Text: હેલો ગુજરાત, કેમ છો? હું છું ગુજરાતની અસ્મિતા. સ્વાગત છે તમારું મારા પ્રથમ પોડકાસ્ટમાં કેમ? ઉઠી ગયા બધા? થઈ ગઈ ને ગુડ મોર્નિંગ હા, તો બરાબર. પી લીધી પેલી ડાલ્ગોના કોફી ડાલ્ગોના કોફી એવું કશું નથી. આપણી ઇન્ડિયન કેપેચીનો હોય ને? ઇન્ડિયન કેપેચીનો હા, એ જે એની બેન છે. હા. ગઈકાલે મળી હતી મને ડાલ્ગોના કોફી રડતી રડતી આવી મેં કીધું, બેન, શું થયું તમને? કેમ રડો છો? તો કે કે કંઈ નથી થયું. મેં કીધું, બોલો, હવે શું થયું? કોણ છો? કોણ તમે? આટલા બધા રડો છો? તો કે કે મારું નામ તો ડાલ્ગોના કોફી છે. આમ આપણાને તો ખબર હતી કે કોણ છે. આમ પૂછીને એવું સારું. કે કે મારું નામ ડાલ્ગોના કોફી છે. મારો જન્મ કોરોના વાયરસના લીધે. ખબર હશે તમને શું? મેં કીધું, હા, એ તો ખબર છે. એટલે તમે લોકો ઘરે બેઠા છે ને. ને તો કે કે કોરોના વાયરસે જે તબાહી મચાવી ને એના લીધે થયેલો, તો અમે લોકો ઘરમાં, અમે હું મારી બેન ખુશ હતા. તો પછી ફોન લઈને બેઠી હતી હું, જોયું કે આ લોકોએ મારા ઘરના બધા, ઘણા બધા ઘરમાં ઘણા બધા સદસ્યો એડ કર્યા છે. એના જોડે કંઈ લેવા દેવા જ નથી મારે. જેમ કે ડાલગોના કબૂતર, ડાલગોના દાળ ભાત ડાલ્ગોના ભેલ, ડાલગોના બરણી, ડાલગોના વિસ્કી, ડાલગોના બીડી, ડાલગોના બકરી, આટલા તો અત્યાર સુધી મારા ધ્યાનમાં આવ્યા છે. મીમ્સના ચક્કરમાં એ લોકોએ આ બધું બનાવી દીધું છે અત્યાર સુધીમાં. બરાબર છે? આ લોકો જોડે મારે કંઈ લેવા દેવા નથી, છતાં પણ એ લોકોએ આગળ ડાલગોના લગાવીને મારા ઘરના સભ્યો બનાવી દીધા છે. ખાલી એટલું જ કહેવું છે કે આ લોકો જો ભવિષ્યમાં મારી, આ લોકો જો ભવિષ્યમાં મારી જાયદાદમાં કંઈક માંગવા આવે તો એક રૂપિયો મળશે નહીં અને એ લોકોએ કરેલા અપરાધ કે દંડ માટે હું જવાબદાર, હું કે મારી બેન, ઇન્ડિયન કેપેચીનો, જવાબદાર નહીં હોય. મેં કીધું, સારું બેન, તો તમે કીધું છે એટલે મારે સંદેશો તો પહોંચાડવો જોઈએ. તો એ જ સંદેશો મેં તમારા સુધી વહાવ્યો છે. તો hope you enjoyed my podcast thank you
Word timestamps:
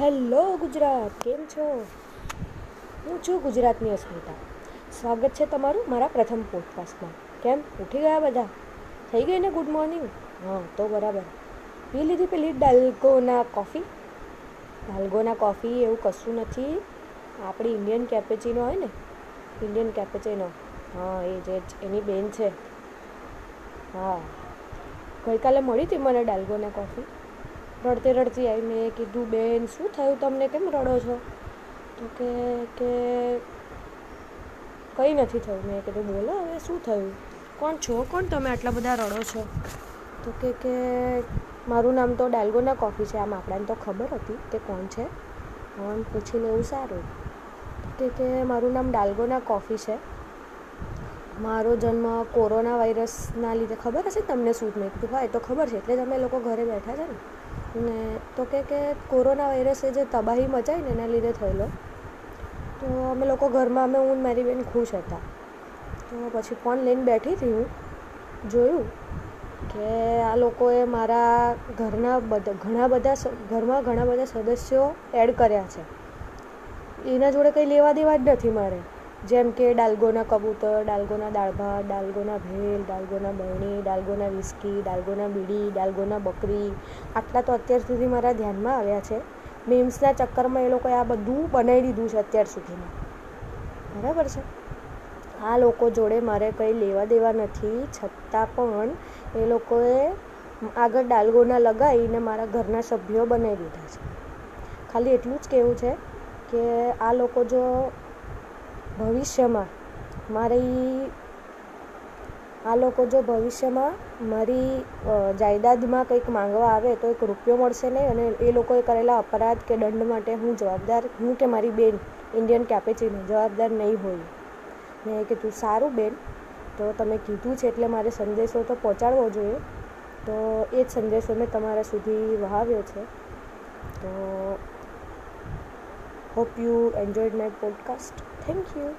હેલો 0.00 0.56
ગુજરાત, 0.56 1.22
કેમ 1.22 1.44
છો? 1.44 1.86
હું 3.06 3.22
છું 3.22 3.42
ગુજરાતની 3.42 3.90
અસ્મિતા. 3.90 4.32
સ્વાગત 5.00 5.30
છે 5.34 5.46
તમારું 5.46 5.84
મારા 5.88 6.08
પ્રથમ 6.08 6.42
પોડકાસ્ટમાં 6.42 7.12
કેમ? 7.42 7.60
ઉઠી 7.60 7.98
ગયા 7.98 8.18
બધા? 8.18 8.44
થઈ 9.12 9.22
ગઈ 9.22 9.38
ને 9.38 9.50
ગુડ 9.50 9.68
મોર્નિંગ 9.68 10.08
હા, 10.46 10.60
તો 10.76 10.88
બરાબર. 10.88 11.20
પી 11.92 12.04
લીધી 12.04 12.26
પેલી 12.26 12.52
ડાલ્ગોના 12.52 13.42
કોફી 13.42 13.78
ડાલ્ગોના 14.88 15.34
કોફી 15.34 15.82
એવું 15.82 16.02
કશું 16.02 16.34
નથી. 16.34 16.82
આપણી 17.48 17.68
ઇન્ડિયન 17.68 18.04
કેપેચીનો 18.04 18.64
હોય 18.64 18.76
ને? 18.76 18.88
ઇન્ડિયન 19.64 19.90
કેપેચીનો 19.90 20.44
હા, 20.94 21.22
એ 21.22 21.40
જે 21.40 21.60
એની 21.82 22.00
બેન 22.00 22.28
છે. 22.28 22.48
હા. 23.94 24.20
ગઈકાલે 25.26 25.60
મળી 25.60 25.82
હતી 25.82 25.98
મને 25.98 26.24
ડાલ્ગોના 26.24 26.68
કોફી 26.68 27.04
રડતી 27.84 28.12
રડતી 28.12 28.48
આવી 28.48 28.62
મેં 28.62 28.90
કીધું, 28.90 29.30
બેન, 29.30 29.66
શું 29.66 29.92
થયું 29.92 30.20
તમને? 30.20 30.48
કેમ 30.48 30.70
રડો 30.70 30.98
છો? 30.98 31.20
તો 31.98 32.06
કે 32.06 32.64
કે 32.64 33.38
કંઈ 34.96 35.14
નથી 35.14 35.38
થયું. 35.38 35.66
મેં 35.66 35.84
કીધું, 35.84 36.06
બોલો, 36.06 36.32
હવે 36.32 36.58
શું 36.58 36.84
થયું? 36.84 37.12
કોણ 37.58 37.76
છો? 37.76 38.06
કોણ 38.10 38.22
તમે? 38.22 38.50
આટલા 38.50 38.70
બધા 38.70 38.94
રડો 38.94 39.22
છો? 39.22 39.46
તો 40.24 40.32
કે 40.40 40.52
કે 40.52 40.68
મારું 41.68 41.94
નામ 41.94 42.12
તો 42.12 42.28
ડાલ્ગોના 42.28 42.74
કોફી 42.74 43.04
છે. 43.04 43.16
આમ 43.16 43.34
આપણાને 43.34 43.64
તો 43.64 43.74
ખબર 43.74 44.04
હતી 44.12 44.38
કે 44.52 44.58
કોણ 44.58 44.86
છે. 44.86 45.02
આમ 45.82 46.02
પૂછીને 46.02 46.48
એવું 46.48 46.62
સારું. 46.62 47.02
કે 47.98 48.08
કે 48.08 48.42
મારું 48.42 48.72
નામ 48.72 48.90
ડાલ્ગોના 48.90 49.38
કોફી 49.38 49.76
છે. 49.76 49.96
મારો 51.40 51.76
જન્મ 51.76 52.22
કોરોના 52.22 52.76
વાયરસના 52.76 53.54
લીધે. 53.54 53.74
ખબર 53.74 54.06
હશે 54.06 54.20
તમને 54.20 54.52
શું? 54.52 54.72
મેં 54.76 54.88
કીધું, 54.88 55.16
હા, 55.16 55.22
એ 55.22 55.28
તો 55.28 55.38
ખબર 55.38 55.68
છે. 55.68 55.76
એટલે 55.76 55.96
તમે 55.96 56.18
લોકો 56.18 56.40
ઘરે 56.40 56.64
બેઠા 56.64 56.92
છે 56.92 57.02
ને. 57.02 57.18
ને 57.74 58.18
તો 58.36 58.44
કે 58.44 58.62
કે 58.62 58.94
કોરોના 59.10 59.48
વાયરસે 59.48 59.90
જે 59.90 60.04
તબાહી 60.04 60.46
મચાવી 60.46 60.82
ને 60.82 60.90
એના 60.90 61.06
લીધે 61.06 61.32
થયેલો, 61.32 61.66
તો 62.80 62.86
અમે 63.10 63.26
લોકો 63.26 63.48
ઘરમાં, 63.48 63.84
અમે 63.84 63.98
હું 63.98 64.22
મારી 64.22 64.42
બેન 64.42 64.64
ખુશ 64.64 64.94
હતા. 64.94 65.20
તો 66.10 66.16
પછી 66.32 66.54
ફોન 66.54 66.78
લઈને 66.78 67.02
બેઠી 67.02 67.34
હતી 67.34 67.52
હું, 67.52 67.66
જોયું 68.50 68.86
કે 69.68 70.22
આ 70.22 70.36
લોકોએ 70.36 70.84
મારા 70.84 71.54
ઘરના 71.78 72.20
બધા, 72.20 72.52
ઘણા 72.52 72.88
બધા 72.88 73.14
ઘરમાં 73.50 73.82
ઘણા 73.82 74.04
બધા 74.04 74.24
સદસ્યો 74.24 74.94
એડ 75.14 75.36
કર્યા 75.36 75.62
છે. 75.62 75.82
એના 77.06 77.30
જોડે 77.30 77.50
કંઈ 77.50 77.66
લેવા 77.66 77.92
દેવા 77.92 78.16
જ 78.16 78.30
નથી 78.30 78.50
મારે. 78.50 78.80
જેમ 79.22 79.52
કે 79.52 79.74
ડાલગોના 79.74 80.22
કબૂતર, 80.22 80.84
ડાલગોના 80.84 81.30
દાળ 81.30 81.52
ભાત 81.52 81.84
ડાલ્ગોના 81.84 82.38
ભેલ, 82.38 82.82
ડાલગોના 82.82 83.32
બરણી, 83.32 83.82
ડાલગોના 83.82 84.28
વિસ્કી, 84.28 84.82
ડાલગોના 84.82 85.28
બીડી, 85.28 85.70
ડાલગોના 85.70 86.18
બકરી, 86.18 86.72
આટલા 87.16 87.40
તો 87.40 87.52
અત્યાર 87.52 87.80
સુધી 87.80 88.06
મારા 88.06 88.32
ધ્યાનમાં 88.32 88.76
આવ્યા 88.76 89.00
છે. 89.00 89.20
મીમ્સના 89.68 90.12
ચક્કરમાં 90.12 90.62
એ 90.62 90.68
લોકોએ 90.68 90.92
આ 90.92 91.04
બધું 91.04 91.50
બનાવી 91.52 91.82
દીધું 91.82 92.08
છે 92.08 92.18
અત્યાર 92.18 92.46
સુધીમાં. 92.46 92.92
બરાબર 94.02 94.24
છે? 94.24 94.40
આ 95.44 95.58
લોકો 95.58 95.90
જોડે 95.90 96.20
મારે 96.20 96.50
કંઈ 96.50 96.72
લેવા 96.72 97.04
દેવા 97.04 97.32
નથી, 97.32 97.88
છતાં 97.92 98.46
પણ 98.56 98.90
એ 99.36 99.46
લોકોએ 99.46 100.12
આગળ 100.76 101.02
ડાલગોના 101.02 101.58
લગાવીને 101.58 102.18
મારા 102.18 102.46
ઘરના 102.46 102.80
સભ્યો 102.80 103.26
બનાવી 103.26 103.56
દીધા 103.56 103.86
છે. 103.86 104.00
ખાલી 104.92 105.10
એટલું 105.10 105.38
જ 105.38 105.48
કહેવું 105.50 105.76
છે 105.76 105.92
કે 106.50 106.90
આ 106.90 107.12
લોકો 107.12 107.44
જો 107.44 107.92
ભવિષ્યમાં 108.98 109.68
મારી, 110.32 111.10
આ 112.66 112.76
લોકો 112.76 113.06
જો 113.06 113.22
ભવિષ્યમાં 113.22 113.94
મારી 114.28 114.84
જાયદાદમાં 115.38 116.04
કંઈક 116.04 116.28
માંગવા 116.30 116.68
આવે 116.68 116.94
તો 116.94 117.08
એક 117.08 117.24
રૂપિયો 117.24 117.56
મળશે 117.56 117.90
નહીં 117.90 118.10
અને 118.10 118.26
એ 118.46 118.52
લોકોએ 118.52 118.82
કરેલા 118.82 119.18
અપરાધ 119.18 119.64
કે 119.68 119.76
દંડ 119.76 120.06
માટે 120.06 120.34
હું 120.34 120.56
જવાબદાર, 120.56 121.02
હું 121.20 121.38
કે 121.38 121.46
મારી 121.46 121.70
બેન, 121.70 121.98
ઇન્ડિયન 122.34 122.64
કેપેચીનો, 122.64 123.22
જવાબદાર 123.28 123.70
નહીં 123.70 123.98
હોય. 124.02 124.22
મેં 125.06 125.24
કીધું, 125.28 125.52
સારું 125.52 125.94
બેન, 125.94 126.14
તો 126.78 126.92
તમે 126.98 127.16
કીધું 127.16 127.56
છે 127.56 127.68
એટલે 127.68 127.86
મારે 127.86 128.10
સંદેશો 128.10 128.62
તો 128.62 128.74
પહોંચાડવો 128.82 129.30
જોઈએ. 129.30 129.58
તો 130.26 130.36
એ 130.72 130.84
જ 130.84 130.88
સંદેશો 130.88 131.34
મેં 131.34 131.50
તમારા 131.50 131.82
સુધી 131.82 132.36
વહાવ્યો 132.42 132.82
છે. 132.82 133.02
તો 134.02 134.10
hope 136.36 136.60
you 136.60 136.76
enjoyed 136.96 137.34
my 137.34 137.48
podcast 137.60 138.22
thank 138.42 138.76
you 138.76 138.90